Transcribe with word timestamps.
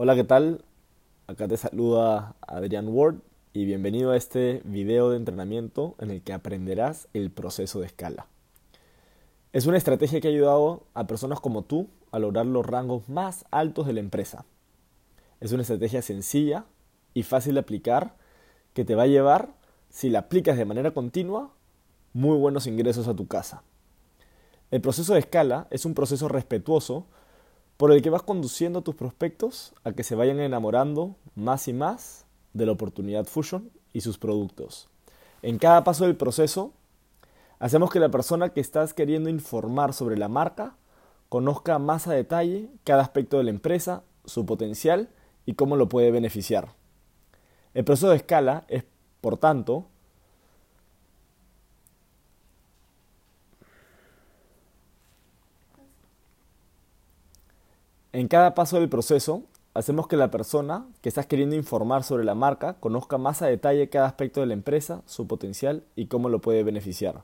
Hola, 0.00 0.14
¿qué 0.14 0.22
tal? 0.22 0.64
Acá 1.26 1.48
te 1.48 1.56
saluda 1.56 2.36
Adrián 2.46 2.86
Ward 2.86 3.16
y 3.52 3.64
bienvenido 3.64 4.12
a 4.12 4.16
este 4.16 4.62
video 4.64 5.10
de 5.10 5.16
entrenamiento 5.16 5.96
en 5.98 6.12
el 6.12 6.22
que 6.22 6.32
aprenderás 6.32 7.08
el 7.14 7.32
proceso 7.32 7.80
de 7.80 7.86
escala. 7.86 8.28
Es 9.52 9.66
una 9.66 9.76
estrategia 9.76 10.20
que 10.20 10.28
ha 10.28 10.30
ayudado 10.30 10.84
a 10.94 11.08
personas 11.08 11.40
como 11.40 11.62
tú 11.62 11.88
a 12.12 12.20
lograr 12.20 12.46
los 12.46 12.64
rangos 12.64 13.08
más 13.08 13.44
altos 13.50 13.88
de 13.88 13.92
la 13.92 13.98
empresa. 13.98 14.44
Es 15.40 15.50
una 15.50 15.62
estrategia 15.62 16.00
sencilla 16.00 16.64
y 17.12 17.24
fácil 17.24 17.54
de 17.54 17.60
aplicar 17.60 18.14
que 18.74 18.84
te 18.84 18.94
va 18.94 19.02
a 19.02 19.08
llevar, 19.08 19.48
si 19.90 20.10
la 20.10 20.20
aplicas 20.20 20.56
de 20.56 20.64
manera 20.64 20.92
continua, 20.92 21.50
muy 22.12 22.38
buenos 22.38 22.68
ingresos 22.68 23.08
a 23.08 23.16
tu 23.16 23.26
casa. 23.26 23.64
El 24.70 24.80
proceso 24.80 25.14
de 25.14 25.18
escala 25.18 25.66
es 25.70 25.84
un 25.84 25.94
proceso 25.94 26.28
respetuoso 26.28 27.08
por 27.78 27.92
el 27.92 28.02
que 28.02 28.10
vas 28.10 28.22
conduciendo 28.22 28.80
a 28.80 28.82
tus 28.82 28.96
prospectos 28.96 29.72
a 29.84 29.92
que 29.92 30.02
se 30.02 30.16
vayan 30.16 30.40
enamorando 30.40 31.14
más 31.36 31.68
y 31.68 31.72
más 31.72 32.26
de 32.52 32.66
la 32.66 32.72
oportunidad 32.72 33.24
Fusion 33.24 33.70
y 33.92 34.00
sus 34.00 34.18
productos. 34.18 34.88
En 35.42 35.58
cada 35.58 35.84
paso 35.84 36.04
del 36.04 36.16
proceso, 36.16 36.72
hacemos 37.60 37.90
que 37.90 38.00
la 38.00 38.10
persona 38.10 38.48
que 38.48 38.60
estás 38.60 38.94
queriendo 38.94 39.30
informar 39.30 39.94
sobre 39.94 40.18
la 40.18 40.28
marca 40.28 40.74
conozca 41.28 41.78
más 41.78 42.08
a 42.08 42.14
detalle 42.14 42.68
cada 42.82 43.02
aspecto 43.02 43.38
de 43.38 43.44
la 43.44 43.50
empresa, 43.50 44.02
su 44.24 44.44
potencial 44.44 45.08
y 45.46 45.54
cómo 45.54 45.76
lo 45.76 45.88
puede 45.88 46.10
beneficiar. 46.10 46.74
El 47.74 47.84
proceso 47.84 48.10
de 48.10 48.16
escala 48.16 48.64
es, 48.66 48.82
por 49.20 49.38
tanto, 49.38 49.86
En 58.18 58.26
cada 58.26 58.56
paso 58.56 58.80
del 58.80 58.88
proceso, 58.88 59.44
hacemos 59.74 60.08
que 60.08 60.16
la 60.16 60.32
persona 60.32 60.88
que 61.02 61.08
estás 61.08 61.26
queriendo 61.26 61.54
informar 61.54 62.02
sobre 62.02 62.24
la 62.24 62.34
marca 62.34 62.74
conozca 62.80 63.16
más 63.16 63.42
a 63.42 63.46
detalle 63.46 63.90
cada 63.90 64.08
aspecto 64.08 64.40
de 64.40 64.46
la 64.46 64.54
empresa, 64.54 65.02
su 65.06 65.28
potencial 65.28 65.84
y 65.94 66.06
cómo 66.06 66.28
lo 66.28 66.40
puede 66.40 66.64
beneficiar. 66.64 67.22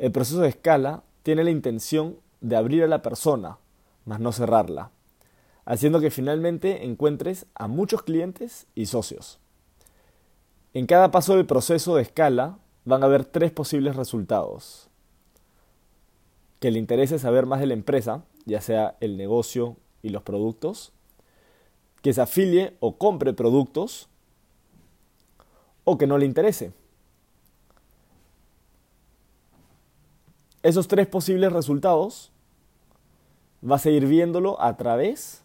El 0.00 0.10
proceso 0.10 0.40
de 0.40 0.48
escala 0.48 1.04
tiene 1.22 1.44
la 1.44 1.52
intención 1.52 2.16
de 2.40 2.56
abrir 2.56 2.82
a 2.82 2.88
la 2.88 3.00
persona, 3.00 3.58
mas 4.04 4.18
no 4.18 4.32
cerrarla, 4.32 4.90
haciendo 5.66 6.00
que 6.00 6.10
finalmente 6.10 6.84
encuentres 6.84 7.46
a 7.54 7.68
muchos 7.68 8.02
clientes 8.02 8.66
y 8.74 8.86
socios. 8.86 9.38
En 10.74 10.86
cada 10.86 11.12
paso 11.12 11.36
del 11.36 11.46
proceso 11.46 11.94
de 11.94 12.02
escala 12.02 12.58
van 12.84 13.04
a 13.04 13.06
haber 13.06 13.24
tres 13.24 13.52
posibles 13.52 13.94
resultados. 13.94 14.88
Que 16.58 16.72
le 16.72 16.80
interese 16.80 17.20
saber 17.20 17.46
más 17.46 17.60
de 17.60 17.66
la 17.66 17.74
empresa, 17.74 18.24
ya 18.46 18.60
sea 18.60 18.96
el 18.98 19.16
negocio, 19.16 19.76
y 20.02 20.10
los 20.10 20.22
productos, 20.22 20.92
que 22.02 22.12
se 22.12 22.20
afilie 22.20 22.76
o 22.80 22.98
compre 22.98 23.32
productos 23.32 24.08
o 25.84 25.96
que 25.98 26.06
no 26.06 26.18
le 26.18 26.26
interese. 26.26 26.72
Esos 30.62 30.86
tres 30.86 31.06
posibles 31.06 31.52
resultados 31.52 32.30
vas 33.60 33.86
a 33.86 33.90
ir 33.90 34.06
viéndolo 34.06 34.60
a 34.60 34.76
través 34.76 35.42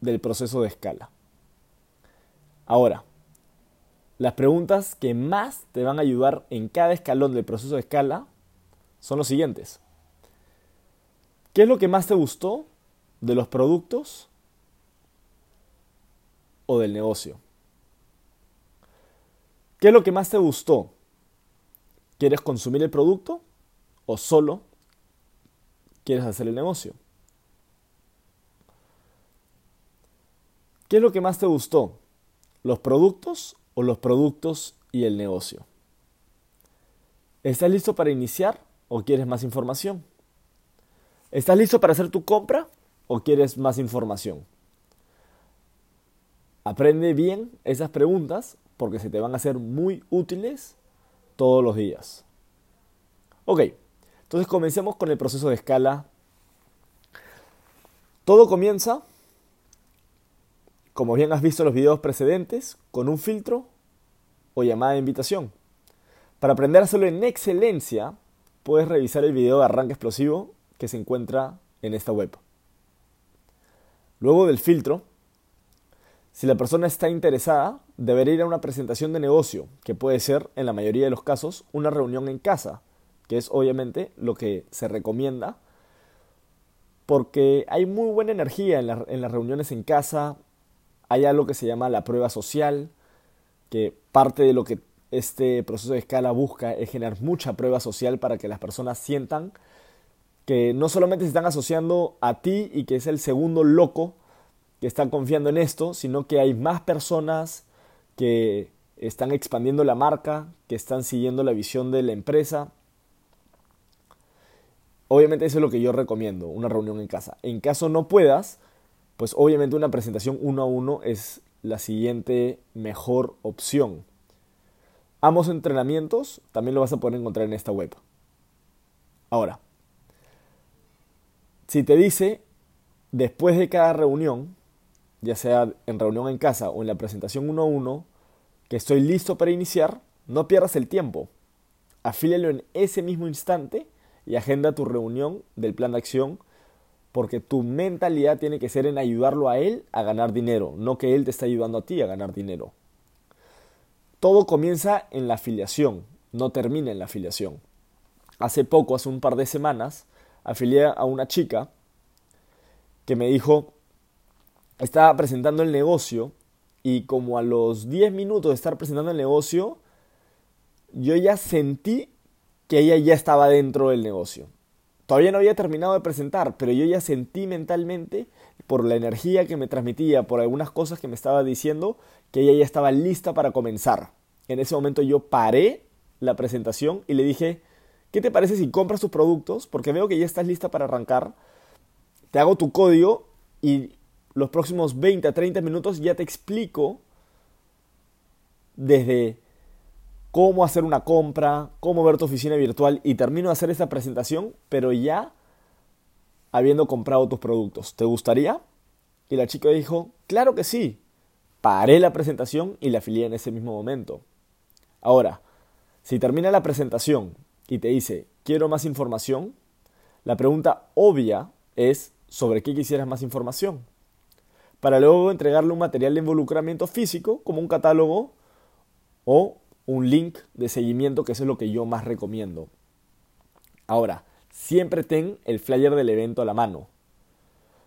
del 0.00 0.20
proceso 0.20 0.62
de 0.62 0.68
escala. 0.68 1.10
Ahora, 2.66 3.04
las 4.18 4.34
preguntas 4.34 4.94
que 4.94 5.14
más 5.14 5.64
te 5.72 5.82
van 5.82 5.98
a 5.98 6.02
ayudar 6.02 6.46
en 6.50 6.68
cada 6.68 6.92
escalón 6.92 7.34
del 7.34 7.44
proceso 7.44 7.74
de 7.74 7.80
escala 7.80 8.26
son 9.00 9.18
los 9.18 9.26
siguientes. 9.26 9.80
¿Qué 11.52 11.62
es 11.62 11.68
lo 11.68 11.78
que 11.78 11.88
más 11.88 12.06
te 12.06 12.14
gustó 12.14 12.66
de 13.20 13.34
los 13.34 13.48
productos 13.48 14.28
o 16.66 16.78
del 16.78 16.92
negocio? 16.92 17.38
¿Qué 19.78 19.88
es 19.88 19.94
lo 19.94 20.02
que 20.02 20.12
más 20.12 20.28
te 20.28 20.38
gustó? 20.38 20.90
¿Quieres 22.18 22.40
consumir 22.40 22.82
el 22.82 22.90
producto 22.90 23.40
o 24.06 24.16
solo 24.16 24.60
quieres 26.04 26.24
hacer 26.24 26.48
el 26.48 26.54
negocio? 26.54 26.94
¿Qué 30.88 30.96
es 30.96 31.02
lo 31.02 31.12
que 31.12 31.20
más 31.20 31.38
te 31.38 31.46
gustó? 31.46 31.98
¿Los 32.62 32.80
productos 32.80 33.56
o 33.74 33.82
los 33.82 33.98
productos 33.98 34.74
y 34.92 35.04
el 35.04 35.16
negocio? 35.16 35.64
¿Estás 37.42 37.70
listo 37.70 37.94
para 37.94 38.10
iniciar 38.10 38.60
o 38.88 39.02
quieres 39.02 39.26
más 39.26 39.42
información? 39.44 40.04
¿Estás 41.30 41.56
listo 41.56 41.80
para 41.80 41.92
hacer 41.92 42.10
tu 42.10 42.24
compra 42.24 42.68
o 43.12 43.24
quieres 43.24 43.58
más 43.58 43.76
información? 43.78 44.46
Aprende 46.62 47.12
bien 47.12 47.50
esas 47.64 47.90
preguntas 47.90 48.56
porque 48.76 49.00
se 49.00 49.10
te 49.10 49.18
van 49.18 49.34
a 49.34 49.40
ser 49.40 49.58
muy 49.58 50.04
útiles 50.10 50.76
todos 51.34 51.64
los 51.64 51.74
días. 51.74 52.24
Ok, 53.46 53.62
entonces 54.22 54.46
comencemos 54.46 54.94
con 54.94 55.10
el 55.10 55.18
proceso 55.18 55.48
de 55.48 55.56
escala. 55.56 56.04
Todo 58.24 58.48
comienza, 58.48 59.02
como 60.92 61.14
bien 61.14 61.32
has 61.32 61.42
visto 61.42 61.64
en 61.64 61.66
los 61.66 61.74
videos 61.74 61.98
precedentes, 61.98 62.78
con 62.92 63.08
un 63.08 63.18
filtro 63.18 63.66
o 64.54 64.62
llamada 64.62 64.92
de 64.92 64.98
invitación. 64.98 65.50
Para 66.38 66.52
aprender 66.52 66.80
a 66.80 66.84
hacerlo 66.84 67.06
en 67.06 67.24
excelencia, 67.24 68.14
puedes 68.62 68.86
revisar 68.86 69.24
el 69.24 69.32
video 69.32 69.58
de 69.58 69.64
arranque 69.64 69.94
explosivo 69.94 70.54
que 70.78 70.86
se 70.86 70.96
encuentra 70.96 71.58
en 71.82 71.94
esta 71.94 72.12
web. 72.12 72.38
Luego 74.20 74.46
del 74.46 74.58
filtro, 74.58 75.02
si 76.32 76.46
la 76.46 76.54
persona 76.54 76.86
está 76.86 77.08
interesada, 77.08 77.80
debería 77.96 78.34
ir 78.34 78.42
a 78.42 78.46
una 78.46 78.60
presentación 78.60 79.12
de 79.12 79.20
negocio, 79.20 79.66
que 79.82 79.94
puede 79.94 80.20
ser, 80.20 80.48
en 80.56 80.66
la 80.66 80.72
mayoría 80.72 81.04
de 81.04 81.10
los 81.10 81.22
casos, 81.22 81.64
una 81.72 81.90
reunión 81.90 82.28
en 82.28 82.38
casa, 82.38 82.82
que 83.28 83.38
es 83.38 83.48
obviamente 83.50 84.12
lo 84.16 84.34
que 84.34 84.64
se 84.70 84.88
recomienda, 84.88 85.56
porque 87.06 87.64
hay 87.68 87.86
muy 87.86 88.12
buena 88.12 88.32
energía 88.32 88.78
en, 88.78 88.86
las 88.86 89.32
reuniones 89.32 89.72
en 89.72 89.82
casa, 89.82 90.36
hay 91.08 91.24
algo 91.24 91.46
que 91.46 91.54
se 91.54 91.66
llama 91.66 91.88
la 91.88 92.04
prueba 92.04 92.28
social, 92.28 92.90
que 93.68 93.96
parte 94.12 94.42
de 94.42 94.52
lo 94.52 94.64
que 94.64 94.78
este 95.10 95.62
proceso 95.64 95.94
de 95.94 95.98
escala 95.98 96.30
busca 96.30 96.72
es 96.72 96.90
generar 96.90 97.20
mucha 97.20 97.54
prueba 97.54 97.80
social 97.80 98.18
para 98.18 98.38
que 98.38 98.48
las 98.48 98.60
personas 98.60 98.98
sientan 98.98 99.52
que 100.50 100.74
no 100.74 100.88
solamente 100.88 101.24
se 101.24 101.28
están 101.28 101.46
asociando 101.46 102.16
a 102.20 102.40
ti 102.42 102.72
y 102.74 102.82
que 102.82 102.96
es 102.96 103.06
el 103.06 103.20
segundo 103.20 103.62
loco 103.62 104.14
que 104.80 104.88
está 104.88 105.08
confiando 105.08 105.48
en 105.48 105.56
esto, 105.56 105.94
sino 105.94 106.26
que 106.26 106.40
hay 106.40 106.54
más 106.54 106.80
personas 106.80 107.66
que 108.16 108.72
están 108.96 109.30
expandiendo 109.30 109.84
la 109.84 109.94
marca, 109.94 110.48
que 110.66 110.74
están 110.74 111.04
siguiendo 111.04 111.44
la 111.44 111.52
visión 111.52 111.92
de 111.92 112.02
la 112.02 112.10
empresa. 112.10 112.72
Obviamente 115.06 115.46
eso 115.46 115.58
es 115.58 115.62
lo 115.62 115.70
que 115.70 115.80
yo 115.80 115.92
recomiendo, 115.92 116.48
una 116.48 116.68
reunión 116.68 116.98
en 116.98 117.06
casa. 117.06 117.36
En 117.44 117.60
caso 117.60 117.88
no 117.88 118.08
puedas, 118.08 118.58
pues 119.18 119.34
obviamente 119.36 119.76
una 119.76 119.92
presentación 119.92 120.36
uno 120.42 120.62
a 120.62 120.66
uno 120.66 121.00
es 121.04 121.42
la 121.62 121.78
siguiente 121.78 122.58
mejor 122.74 123.36
opción. 123.42 124.04
Ambos 125.20 125.48
entrenamientos 125.48 126.40
también 126.50 126.74
lo 126.74 126.80
vas 126.80 126.92
a 126.92 126.96
poder 126.96 127.20
encontrar 127.20 127.46
en 127.46 127.52
esta 127.52 127.70
web. 127.70 127.94
Ahora, 129.30 129.60
si 131.70 131.84
te 131.84 131.94
dice, 131.94 132.42
después 133.12 133.56
de 133.56 133.68
cada 133.68 133.92
reunión, 133.92 134.56
ya 135.20 135.36
sea 135.36 135.72
en 135.86 136.00
reunión 136.00 136.28
en 136.28 136.36
casa 136.36 136.68
o 136.68 136.80
en 136.80 136.88
la 136.88 136.96
presentación 136.96 137.48
uno 137.48 137.62
a 137.62 137.64
uno, 137.64 138.06
que 138.68 138.74
estoy 138.74 139.00
listo 139.00 139.38
para 139.38 139.52
iniciar, 139.52 140.00
no 140.26 140.48
pierdas 140.48 140.74
el 140.74 140.88
tiempo. 140.88 141.28
Afílialo 142.02 142.50
en 142.50 142.64
ese 142.74 143.02
mismo 143.02 143.28
instante 143.28 143.86
y 144.26 144.34
agenda 144.34 144.72
tu 144.72 144.84
reunión 144.84 145.44
del 145.54 145.72
plan 145.72 145.92
de 145.92 145.98
acción 145.98 146.40
porque 147.12 147.38
tu 147.38 147.62
mentalidad 147.62 148.40
tiene 148.40 148.58
que 148.58 148.68
ser 148.68 148.84
en 148.84 148.98
ayudarlo 148.98 149.48
a 149.48 149.58
él 149.58 149.84
a 149.92 150.02
ganar 150.02 150.32
dinero, 150.32 150.74
no 150.76 150.98
que 150.98 151.14
él 151.14 151.24
te 151.24 151.30
esté 151.30 151.44
ayudando 151.44 151.78
a 151.78 151.82
ti 151.82 152.02
a 152.02 152.06
ganar 152.06 152.34
dinero. 152.34 152.72
Todo 154.18 154.44
comienza 154.44 155.06
en 155.12 155.28
la 155.28 155.34
afiliación, 155.34 156.04
no 156.32 156.50
termina 156.50 156.90
en 156.90 156.98
la 156.98 157.04
afiliación. 157.04 157.60
Hace 158.40 158.64
poco, 158.64 158.96
hace 158.96 159.08
un 159.08 159.20
par 159.20 159.36
de 159.36 159.46
semanas, 159.46 160.08
afilié 160.44 160.84
a 160.84 161.04
una 161.04 161.26
chica 161.26 161.70
que 163.04 163.16
me 163.16 163.26
dijo, 163.26 163.74
estaba 164.78 165.16
presentando 165.16 165.62
el 165.62 165.72
negocio 165.72 166.32
y 166.82 167.02
como 167.02 167.38
a 167.38 167.42
los 167.42 167.88
10 167.88 168.12
minutos 168.12 168.50
de 168.50 168.54
estar 168.54 168.78
presentando 168.78 169.10
el 169.10 169.16
negocio, 169.16 169.78
yo 170.92 171.16
ya 171.16 171.36
sentí 171.36 172.08
que 172.66 172.78
ella 172.78 172.96
ya 172.96 173.14
estaba 173.14 173.48
dentro 173.48 173.90
del 173.90 174.02
negocio. 174.02 174.48
Todavía 175.06 175.32
no 175.32 175.38
había 175.38 175.56
terminado 175.56 175.92
de 175.92 176.00
presentar, 176.00 176.56
pero 176.56 176.70
yo 176.70 176.84
ya 176.84 177.00
sentí 177.00 177.48
mentalmente, 177.48 178.28
por 178.68 178.84
la 178.84 178.94
energía 178.94 179.44
que 179.46 179.56
me 179.56 179.66
transmitía, 179.66 180.22
por 180.22 180.40
algunas 180.40 180.70
cosas 180.70 181.00
que 181.00 181.08
me 181.08 181.16
estaba 181.16 181.42
diciendo, 181.42 181.98
que 182.30 182.42
ella 182.42 182.52
ya 182.52 182.64
estaba 182.64 182.92
lista 182.92 183.34
para 183.34 183.50
comenzar. 183.50 184.12
En 184.46 184.60
ese 184.60 184.76
momento 184.76 185.02
yo 185.02 185.18
paré 185.18 185.86
la 186.20 186.36
presentación 186.36 187.02
y 187.08 187.14
le 187.14 187.24
dije, 187.24 187.62
¿Qué 188.10 188.20
te 188.20 188.30
parece 188.30 188.56
si 188.56 188.70
compras 188.70 189.00
tus 189.00 189.10
productos? 189.10 189.66
Porque 189.66 189.92
veo 189.92 190.08
que 190.08 190.18
ya 190.18 190.26
estás 190.26 190.46
lista 190.46 190.70
para 190.70 190.86
arrancar. 190.86 191.34
Te 192.30 192.38
hago 192.38 192.56
tu 192.56 192.72
código 192.72 193.26
y 193.62 193.92
los 194.34 194.50
próximos 194.50 194.98
20 194.98 195.28
a 195.28 195.32
30 195.32 195.60
minutos 195.60 196.00
ya 196.00 196.14
te 196.14 196.22
explico 196.22 197.00
desde 198.76 199.38
cómo 200.30 200.64
hacer 200.64 200.84
una 200.84 201.00
compra, 201.00 201.70
cómo 201.80 202.04
ver 202.04 202.16
tu 202.16 202.24
oficina 202.24 202.56
virtual 202.56 203.00
y 203.04 203.14
termino 203.14 203.48
de 203.48 203.52
hacer 203.52 203.70
esta 203.70 203.88
presentación, 203.88 204.54
pero 204.68 204.92
ya 204.92 205.32
habiendo 206.52 206.86
comprado 206.86 207.28
tus 207.28 207.38
productos. 207.38 207.94
¿Te 207.94 208.04
gustaría? 208.04 208.60
Y 209.28 209.36
la 209.36 209.46
chica 209.46 209.68
dijo, 209.68 210.10
claro 210.26 210.54
que 210.54 210.64
sí. 210.64 211.00
Paré 211.60 212.00
la 212.00 212.12
presentación 212.12 212.78
y 212.80 212.90
la 212.90 212.98
afilié 212.98 213.26
en 213.26 213.34
ese 213.34 213.52
mismo 213.52 213.72
momento. 213.72 214.22
Ahora, 215.02 215.42
si 216.02 216.18
termina 216.18 216.50
la 216.50 216.62
presentación 216.62 217.34
y 217.70 217.78
te 217.78 217.88
dice, 217.88 218.26
quiero 218.42 218.68
más 218.68 218.84
información, 218.84 219.54
la 220.24 220.36
pregunta 220.36 220.88
obvia 220.94 221.52
es 221.76 222.12
sobre 222.26 222.64
qué 222.64 222.74
quisieras 222.74 223.06
más 223.06 223.22
información. 223.22 223.86
Para 224.80 224.98
luego 224.98 225.30
entregarle 225.30 225.72
un 225.72 225.78
material 225.78 226.14
de 226.14 226.20
involucramiento 226.20 226.88
físico, 226.88 227.42
como 227.44 227.60
un 227.60 227.68
catálogo 227.68 228.32
o 229.24 229.58
un 229.86 230.10
link 230.10 230.38
de 230.54 230.68
seguimiento, 230.68 231.22
que 231.22 231.30
es 231.30 231.40
lo 231.40 231.58
que 231.58 231.70
yo 231.70 231.86
más 231.86 232.04
recomiendo. 232.04 232.68
Ahora, 233.86 234.24
siempre 234.50 235.04
ten 235.04 235.38
el 235.44 235.60
flyer 235.60 235.94
del 235.94 236.08
evento 236.08 236.42
a 236.42 236.46
la 236.46 236.54
mano, 236.54 236.88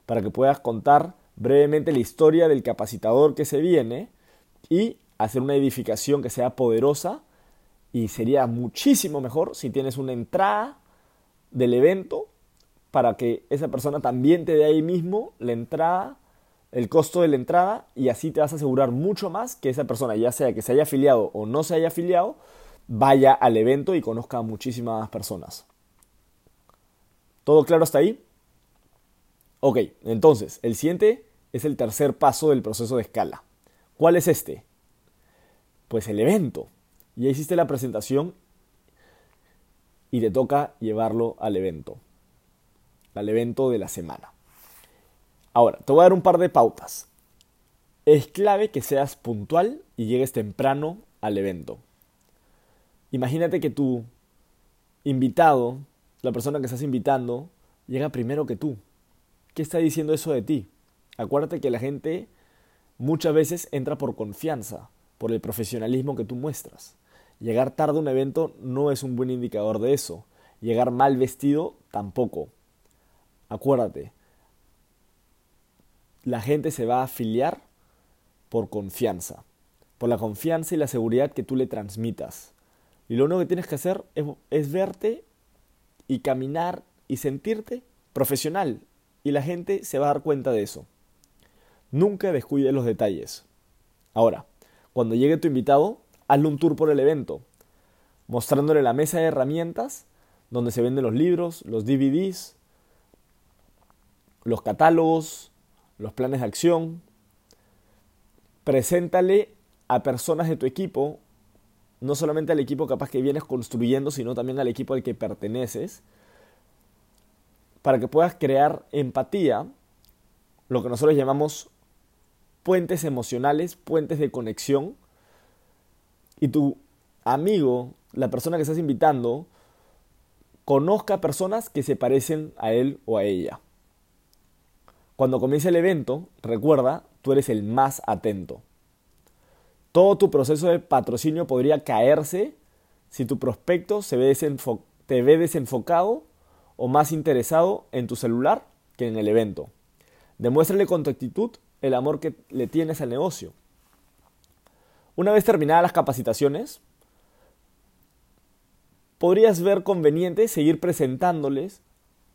para 0.06 0.22
que 0.22 0.30
puedas 0.30 0.62
contar 0.62 1.16
brevemente 1.36 1.92
la 1.92 2.00
historia 2.00 2.48
del 2.48 2.64
capacitador 2.64 3.36
que 3.36 3.44
se 3.44 3.60
viene 3.60 4.08
y 4.70 4.96
hacer 5.18 5.42
una 5.42 5.56
edificación 5.56 6.22
que 6.22 6.30
sea 6.30 6.56
poderosa 6.56 7.22
y 7.94 8.08
sería 8.08 8.48
muchísimo 8.48 9.22
mejor 9.22 9.56
si 9.56 9.70
tienes 9.70 9.98
una 9.98 10.12
entrada 10.12 10.80
del 11.52 11.76
evento 11.76 12.28
para 12.90 13.16
que 13.16 13.46
esa 13.50 13.70
persona 13.70 14.02
también 14.02 14.46
te 14.46 14.56
dé 14.56 14.66
ahí 14.66 14.82
mismo 14.82 15.34
la 15.40 15.54
entrada, 15.54 16.18
el 16.72 16.90
costo 16.90 17.22
de 17.22 17.28
la 17.28 17.36
entrada 17.36 17.88
y 17.96 18.10
así 18.10 18.32
te 18.32 18.42
vas 18.42 18.52
a 18.52 18.56
asegurar 18.56 18.92
mucho 18.92 19.30
más 19.30 19.56
que 19.56 19.70
esa 19.70 19.86
persona, 19.86 20.16
ya 20.16 20.32
sea 20.32 20.54
que 20.54 20.64
se 20.64 20.74
haya 20.74 20.84
afiliado 20.84 21.30
o 21.34 21.46
no 21.46 21.64
se 21.64 21.76
haya 21.76 21.88
afiliado, 21.88 22.36
vaya 22.88 23.32
al 23.32 23.58
evento 23.58 23.94
y 23.94 24.02
conozca 24.02 24.40
a 24.40 24.42
muchísimas 24.42 25.08
personas. 25.10 25.66
¿Todo 27.44 27.64
claro 27.64 27.84
hasta 27.84 28.00
ahí? 28.00 28.24
Ok, 29.60 29.78
entonces, 30.04 30.60
el 30.64 30.76
siguiente 30.76 31.26
es 31.52 31.64
el 31.64 31.78
tercer 31.78 32.18
paso 32.18 32.50
del 32.50 32.64
proceso 32.64 32.96
de 32.96 33.04
escala. 33.04 33.44
¿Cuál 33.98 34.16
es 34.16 34.28
este? 34.28 34.64
Pues 35.88 36.08
el 36.08 36.20
evento. 36.20 36.70
Ya 37.16 37.30
hiciste 37.30 37.56
la 37.56 37.68
presentación 37.68 38.34
y 40.12 40.22
te 40.22 40.32
toca 40.32 40.74
llevarlo 40.80 41.36
al 41.40 41.56
evento. 41.56 41.98
Al 43.14 43.30
evento 43.30 43.70
de 43.70 43.78
la 43.78 43.88
semana. 43.88 44.32
Ahora, 45.54 45.80
te 45.80 45.94
voy 45.94 46.02
a 46.02 46.04
dar 46.04 46.14
un 46.14 46.22
par 46.22 46.38
de 46.38 46.50
pautas. 46.50 47.08
Es 48.06 48.28
clave 48.28 48.72
que 48.72 48.82
seas 48.82 49.16
puntual 49.16 49.82
y 49.98 50.08
llegues 50.08 50.34
temprano 50.34 50.98
al 51.22 51.38
evento. 51.38 51.78
Imagínate 53.12 53.60
que 53.60 53.70
tu 53.70 54.04
invitado 55.04 55.78
la 56.24 56.32
persona 56.32 56.60
que 56.60 56.68
estás 56.68 56.82
invitando 56.82 57.50
llega 57.86 58.08
primero 58.08 58.46
que 58.46 58.56
tú. 58.56 58.78
¿Qué 59.54 59.62
está 59.62 59.80
diciendo 59.80 60.14
eso 60.14 60.32
de 60.32 60.42
ti? 60.42 60.70
Acuérdate 61.18 61.60
que 61.60 61.70
la 61.70 61.80
gente 61.80 62.30
muchas 62.98 63.34
veces 63.34 63.68
entra 63.74 63.98
por 63.98 64.16
confianza, 64.16 64.90
por 65.18 65.34
el 65.34 65.42
profesionalismo 65.42 66.16
que 66.16 66.24
tú 66.24 66.36
muestras. 66.36 66.96
Llegar 67.44 67.72
tarde 67.72 67.98
a 67.98 68.02
un 68.02 68.08
evento 68.08 68.56
no 68.62 68.90
es 68.90 69.04
un 69.04 69.18
buen 69.18 69.30
indicador 69.30 69.80
de 69.80 69.92
eso. 69.94 70.26
Llegar 70.62 70.92
mal 70.92 71.18
vestido 71.18 71.76
tampoco. 71.92 72.48
Acuérdate, 73.50 74.14
la 76.24 76.40
gente 76.40 76.72
se 76.72 76.86
va 76.86 77.02
a 77.02 77.04
afiliar 77.04 77.60
por 78.48 78.70
confianza, 78.70 79.44
por 79.98 80.08
la 80.08 80.18
confianza 80.18 80.74
y 80.74 80.78
la 80.78 80.88
seguridad 80.88 81.34
que 81.34 81.44
tú 81.44 81.58
le 81.58 81.68
transmitas. 81.68 82.54
Y 83.10 83.18
lo 83.18 83.26
único 83.26 83.40
que 83.40 83.48
tienes 83.48 83.68
que 83.68 83.76
hacer 83.76 84.06
es, 84.50 84.72
verte 84.72 85.26
y 86.08 86.20
caminar 86.20 86.84
y 87.10 87.18
sentirte 87.18 87.84
profesional. 88.14 88.80
Y 89.22 89.32
la 89.32 89.42
gente 89.42 89.84
se 89.84 90.00
va 90.00 90.06
a 90.06 90.14
dar 90.14 90.24
cuenta 90.24 90.52
de 90.52 90.64
eso. 90.64 90.86
Nunca 91.92 92.32
descuides 92.32 92.74
los 92.74 92.86
detalles. 92.86 93.44
Ahora, 94.14 94.46
cuando 94.94 95.16
llegue 95.16 95.36
tu 95.36 95.50
invitado, 95.50 96.03
hazle 96.28 96.48
un 96.48 96.58
tour 96.58 96.76
por 96.76 96.90
el 96.90 97.00
evento, 97.00 97.42
mostrándole 98.28 98.82
la 98.82 98.94
mesa 98.94 99.20
de 99.20 99.26
herramientas 99.26 100.06
donde 100.50 100.72
se 100.72 100.82
venden 100.82 101.04
los 101.04 101.14
libros, 101.14 101.64
los 101.66 101.86
DVDs, 101.86 102.56
los 104.44 104.62
catálogos, 104.62 105.52
los 105.98 106.14
planes 106.14 106.42
de 106.42 106.46
acción. 106.46 107.02
Preséntale 108.64 109.54
a 109.88 110.04
personas 110.04 110.48
de 110.48 110.58
tu 110.58 110.66
equipo 110.66 111.20
no 112.04 112.16
solamente 112.16 112.52
al 112.52 112.60
equipo 112.60 112.86
capaz 112.86 113.10
que 113.10 113.22
vienes 113.22 113.46
construyendo, 113.46 114.12
sino 114.12 114.36
también 114.36 114.60
al 114.60 114.68
equipo 114.68 114.94
al 114.94 115.04
que 115.04 115.16
perteneces, 115.16 116.04
para 117.82 117.98
que 117.98 118.10
puedas 118.10 118.36
crear 118.36 118.86
empatía, 118.92 119.68
lo 120.68 120.84
que 120.84 120.90
nosotros 120.90 121.16
llamamos 121.16 121.70
puentes 122.62 123.06
emocionales, 123.06 123.78
puentes 123.78 124.20
de 124.20 124.32
conexión, 124.32 124.98
y 126.40 126.50
tu 126.50 126.78
amigo, 127.24 127.92
la 128.14 128.30
persona 128.30 128.58
que 128.58 128.64
estás 128.64 128.78
invitando, 128.78 129.46
conozca 130.66 131.22
personas 131.22 131.70
que 131.70 131.84
se 131.84 131.96
parecen 131.96 132.54
a 132.58 132.74
él 132.74 133.00
o 133.06 133.18
a 133.18 133.24
ella. 133.24 133.60
Cuando 135.16 135.40
comience 135.40 135.70
el 135.70 135.76
evento, 135.76 136.28
recuerda, 136.42 137.04
tú 137.22 137.32
eres 137.32 137.50
el 137.50 137.64
más 137.64 138.02
atento. 138.08 138.62
Todo 139.92 140.18
tu 140.18 140.32
proceso 140.32 140.68
de 140.68 140.80
patrocinio 140.80 141.46
podría 141.46 141.84
caerse 141.84 142.56
si 143.10 143.26
tu 143.26 143.38
prospecto 143.38 144.02
se 144.02 144.18
ve 144.18 144.36
te 145.06 145.22
ve 145.22 145.38
desenfocado 145.38 146.24
o 146.78 146.88
más 146.88 147.12
interesado 147.12 147.86
en 147.92 148.08
tu 148.08 148.16
celular 148.16 148.66
que 148.98 149.08
en 149.08 149.18
el 149.18 149.28
evento. 149.28 149.70
Demuéstrale 150.40 150.88
con 150.88 151.04
tu 151.04 151.12
actitud 151.12 151.52
el 151.82 151.94
amor 151.94 152.20
que 152.20 152.34
le 152.50 152.68
tienes 152.68 153.02
al 153.02 153.10
negocio. 153.10 153.54
Una 155.16 155.32
vez 155.32 155.44
terminadas 155.44 155.84
las 155.84 155.94
capacitaciones, 155.94 156.82
podrías 159.18 159.62
ver 159.62 159.84
conveniente 159.84 160.48
seguir 160.48 160.80
presentándoles 160.80 161.82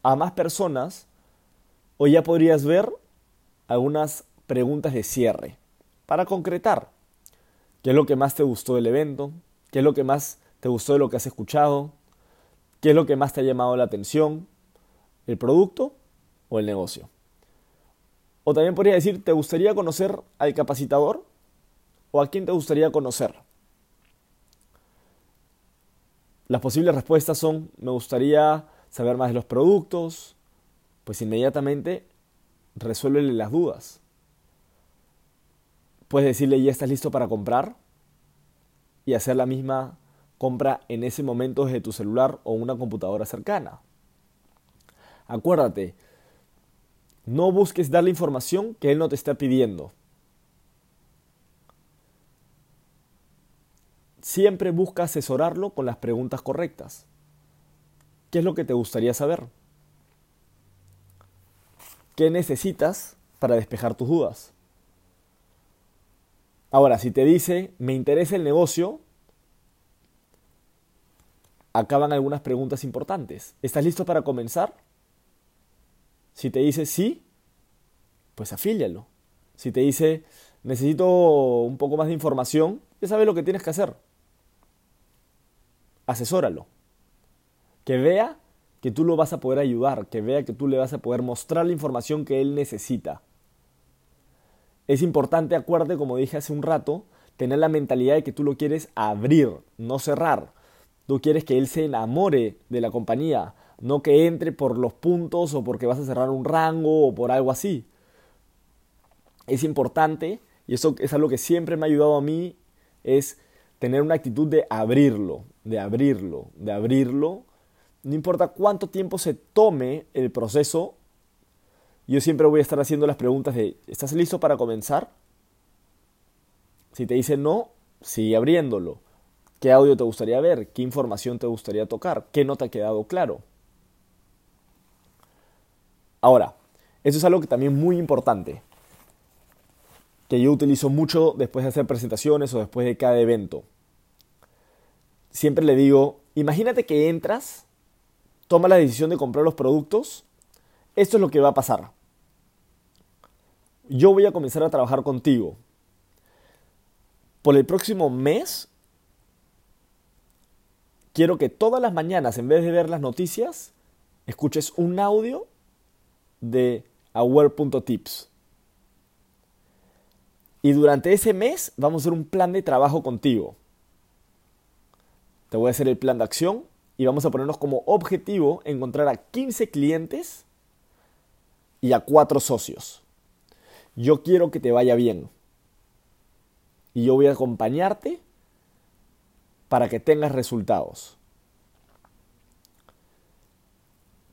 a 0.03 0.17
más 0.17 0.33
personas 0.33 1.07
o 1.97 2.07
ya 2.07 2.23
podrías 2.23 2.65
ver 2.65 2.91
algunas 3.67 4.25
preguntas 4.47 4.95
de 4.95 5.03
cierre 5.03 5.59
para 6.07 6.25
concretar 6.25 6.89
¿Qué 7.83 7.91
es 7.91 7.97
lo 7.97 8.07
que 8.07 8.17
más 8.17 8.35
te 8.35 8.43
gustó 8.43 8.75
del 8.75 8.87
evento? 8.87 9.31
¿Qué 9.71 9.79
es 9.79 9.85
lo 9.85 9.95
que 9.95 10.03
más 10.03 10.39
te 10.61 10.69
gustó 10.69 10.95
de 10.95 10.99
lo 10.99 11.09
que 11.09 11.17
has 11.17 11.27
escuchado? 11.27 11.93
¿Qué 12.81 12.91
es 12.91 12.95
lo 12.95 13.07
que 13.07 13.17
más 13.17 13.33
te 13.33 13.41
ha 13.41 13.45
llamado 13.45 13.77
la 13.77 13.85
atención? 13.85 14.49
¿El 15.27 15.39
producto 15.39 15.95
o 16.49 16.59
el 16.59 16.67
negocio? 16.67 17.09
O 18.43 18.53
también 18.53 18.75
podría 18.75 18.95
decir, 18.95 19.23
¿te 19.23 19.33
gustaría 19.33 19.75
conocer 19.75 20.21
al 20.39 20.55
capacitador? 20.55 21.25
¿O 22.11 22.23
a 22.23 22.29
quién 22.29 22.47
te 22.47 22.53
gustaría 22.53 22.91
conocer? 22.91 23.35
Las 26.47 26.63
posibles 26.63 26.95
respuestas 26.95 27.37
son, 27.37 27.71
me 27.77 27.91
gustaría 27.91 28.67
saber 28.89 29.17
más 29.17 29.29
de 29.29 29.35
los 29.35 29.45
productos, 29.45 30.35
pues 31.05 31.21
inmediatamente 31.21 32.07
resuélvele 32.75 33.35
las 33.35 33.51
dudas. 33.51 34.01
Puedes 36.09 36.29
decirle 36.29 36.63
ya 36.63 36.71
estás 36.71 36.89
listo 36.89 37.11
para 37.11 37.29
comprar 37.29 37.77
y 39.05 39.13
hacer 39.13 39.37
la 39.37 39.45
misma 39.45 39.99
compra 40.39 40.81
en 40.89 41.05
ese 41.05 41.23
momento 41.23 41.67
desde 41.67 41.83
tu 41.83 41.93
celular 41.93 42.41
o 42.45 42.53
una 42.53 42.77
computadora 42.77 43.27
cercana. 43.27 43.81
Acuérdate, 45.27 45.95
no 47.27 47.53
busques 47.53 47.91
darle 47.91 48.09
información 48.09 48.75
que 48.75 48.91
él 48.91 48.99
no 48.99 49.11
te 49.11 49.17
está 49.17 49.35
pidiendo. 49.35 49.93
Siempre 54.29 54.73
busca 54.73 55.05
asesorarlo 55.05 55.71
con 55.71 55.87
las 55.87 55.97
preguntas 55.97 56.43
correctas. 56.43 57.07
¿Qué 58.31 58.41
es 58.41 58.45
lo 58.45 58.55
que 58.55 58.67
te 58.67 58.75
gustaría 58.75 59.15
saber? 59.15 59.47
¿Qué 62.15 62.29
necesitas 62.29 63.17
para 63.39 63.55
despejar 63.55 63.95
tus 63.95 64.07
dudas? 64.07 64.53
Ahora, 66.71 66.99
si 66.99 67.11
te 67.11 67.25
dice, 67.25 67.73
me 67.79 67.95
interesa 67.95 68.37
el 68.37 68.45
negocio, 68.45 69.01
acaban 71.73 72.13
algunas 72.13 72.43
preguntas 72.43 72.85
importantes. 72.85 73.55
¿Estás 73.63 73.83
listo 73.83 74.05
para 74.05 74.21
comenzar? 74.21 74.77
Si 76.35 76.51
te 76.51 76.59
dice 76.59 76.85
sí, 76.85 77.25
pues 78.35 78.53
afílialo. 78.53 79.07
Si 79.57 79.73
te 79.73 79.81
dice, 79.81 80.23
necesito 80.65 81.63
un 81.63 81.79
poco 81.79 81.97
más 81.97 82.09
de 82.09 82.13
información, 82.13 82.83
ya 83.01 83.09
sabes 83.09 83.25
lo 83.25 83.33
que 83.33 83.43
tienes 83.43 83.63
que 83.63 83.71
hacer. 83.71 83.97
Asesóralo. 86.09 86.67
Que 87.85 87.99
vea 87.99 88.39
que 88.81 88.91
tú 88.91 89.05
lo 89.05 89.15
vas 89.15 89.35
a 89.35 89.41
poder 89.41 89.59
ayudar, 89.59 90.07
que 90.07 90.23
vea 90.23 90.43
que 90.43 90.55
tú 90.55 90.67
le 90.67 90.79
vas 90.79 90.95
a 90.95 90.99
poder 90.99 91.21
mostrar 91.21 91.67
la 91.67 91.73
información 91.73 92.25
que 92.25 92.41
él 92.41 92.55
necesita. 92.55 93.21
Es 94.87 95.03
importante, 95.03 95.55
acuérdate, 95.55 95.99
como 95.99 96.17
dije 96.17 96.39
hace 96.39 96.55
un 96.55 96.63
rato, 96.63 97.05
tener 97.37 97.59
la 97.59 97.69
mentalidad 97.69 98.15
de 98.15 98.25
que 98.25 98.33
tú 98.33 98.43
lo 98.43 98.57
quieres 98.57 98.89
abrir, 98.95 99.51
no 99.77 99.99
cerrar. 99.99 100.55
Tú 101.07 101.21
quieres 101.21 101.45
que 101.45 101.59
él 101.59 101.67
se 101.67 101.85
enamore 101.85 102.57
de 102.71 102.81
la 102.81 102.91
compañía, 102.91 103.55
no 103.79 104.03
que 104.03 104.27
entre 104.27 104.51
por 104.51 104.79
los 104.79 104.95
puntos 104.95 105.53
o 105.53 105.63
porque 105.63 105.85
vas 105.85 105.99
a 105.99 106.07
cerrar 106.07 106.31
un 106.31 106.47
rango 106.47 107.07
o 107.07 107.15
por 107.15 107.31
algo 107.31 107.51
así. 107.51 107.87
Es 109.47 109.63
importante, 109.63 110.41
y 110.67 110.73
eso 110.73 110.95
es 111.01 111.13
algo 111.13 111.29
que 111.29 111.37
siempre 111.37 111.77
me 111.77 111.85
ha 111.85 111.91
ayudado 111.91 112.17
a 112.17 112.23
mí, 112.23 112.57
es 113.05 113.39
tener 113.79 114.03
una 114.03 114.15
actitud 114.15 114.49
de 114.49 114.67
abrirlo, 114.71 115.45
de 115.65 115.79
abrirlo, 115.79 116.51
de 116.55 116.73
abrirlo. 116.73 117.45
No 118.03 118.15
importa 118.15 118.49
cuánto 118.49 118.89
tiempo 118.89 119.19
se 119.19 119.35
tome 119.35 120.07
el 120.15 120.31
proceso, 120.31 120.95
yo 122.07 122.21
siempre 122.21 122.47
voy 122.47 122.61
a 122.61 122.63
estar 122.63 122.81
haciendo 122.81 123.07
las 123.07 123.17
preguntas 123.17 123.55
de, 123.55 123.77
¿estás 123.87 124.13
listo 124.13 124.41
para 124.41 124.57
comenzar? 124.57 125.11
Si 126.93 127.07
te 127.07 127.15
dice 127.15 127.37
no, 127.37 127.69
sigue 128.01 128.35
abriéndolo. 128.35 129.01
¿Qué 129.61 129.73
audio 129.73 129.97
te 129.97 130.05
gustaría 130.05 130.41
ver? 130.41 130.69
¿Qué 130.69 130.83
información 130.83 131.39
te 131.39 131.47
gustaría 131.47 131.87
tocar? 131.87 132.29
¿Qué 132.33 132.45
no 132.45 132.57
te 132.57 132.65
ha 132.65 132.71
quedado 132.71 133.05
claro? 133.05 133.43
Ahora, 136.21 136.55
eso 137.05 137.19
es 137.19 137.25
algo 137.25 137.41
que 137.41 137.47
también 137.47 137.73
es 137.73 137.79
muy 137.79 137.99
importante, 137.99 138.63
que 140.29 140.41
yo 140.41 140.53
utilizo 140.53 140.91
mucho 140.91 141.35
después 141.37 141.65
de 141.65 141.71
hacer 141.71 141.87
presentaciones 141.87 142.53
o 142.55 142.59
después 142.59 142.87
de 142.87 142.97
cada 142.97 143.19
evento. 143.19 143.65
Siempre 145.31 145.65
le 145.65 145.75
digo, 145.75 146.21
imagínate 146.35 146.85
que 146.85 147.09
entras, 147.09 147.67
toma 148.47 148.69
la 148.69 148.77
decisión 148.77 149.11
de 149.11 149.17
comprar 149.17 149.45
los 149.45 149.55
productos, 149.55 150.25
esto 150.97 151.17
es 151.17 151.21
lo 151.21 151.31
que 151.31 151.41
va 151.41 151.49
a 151.49 151.55
pasar. 151.55 151.93
Yo 153.89 154.13
voy 154.13 154.27
a 154.27 154.33
comenzar 154.33 154.63
a 154.63 154.71
trabajar 154.71 155.03
contigo. 155.03 155.57
Por 157.41 157.57
el 157.57 157.65
próximo 157.65 158.11
mes, 158.11 158.69
quiero 161.15 161.39
que 161.39 161.49
todas 161.49 161.81
las 161.81 161.95
mañanas, 161.95 162.37
en 162.37 162.49
vez 162.49 162.63
de 162.63 162.71
ver 162.71 162.91
las 162.91 163.01
noticias, 163.01 163.73
escuches 164.27 164.73
un 164.77 164.99
audio 164.99 165.47
de 166.41 166.85
aware.tips. 167.15 168.29
Y 170.63 170.73
durante 170.73 171.13
ese 171.13 171.33
mes 171.33 171.73
vamos 171.77 172.03
a 172.03 172.03
hacer 172.03 172.13
un 172.13 172.25
plan 172.25 172.53
de 172.53 172.63
trabajo 172.63 173.03
contigo. 173.03 173.55
Te 175.51 175.57
voy 175.57 175.69
a 175.69 175.71
hacer 175.71 175.89
el 175.89 175.97
plan 175.97 176.19
de 176.19 176.25
acción 176.25 176.65
y 176.97 177.07
vamos 177.07 177.25
a 177.25 177.31
ponernos 177.31 177.59
como 177.59 177.83
objetivo 177.87 178.61
encontrar 178.65 179.09
a 179.09 179.17
15 179.17 179.71
clientes 179.71 180.45
y 181.81 181.93
a 181.93 182.01
4 182.01 182.41
socios. 182.41 183.03
Yo 183.95 184.23
quiero 184.23 184.51
que 184.51 184.61
te 184.61 184.73
vaya 184.73 184.95
bien. 184.95 185.29
Y 186.95 187.05
yo 187.05 187.15
voy 187.15 187.29
a 187.29 187.33
acompañarte 187.33 188.21
para 189.69 189.89
que 189.89 190.01
tengas 190.01 190.33
resultados. 190.33 191.17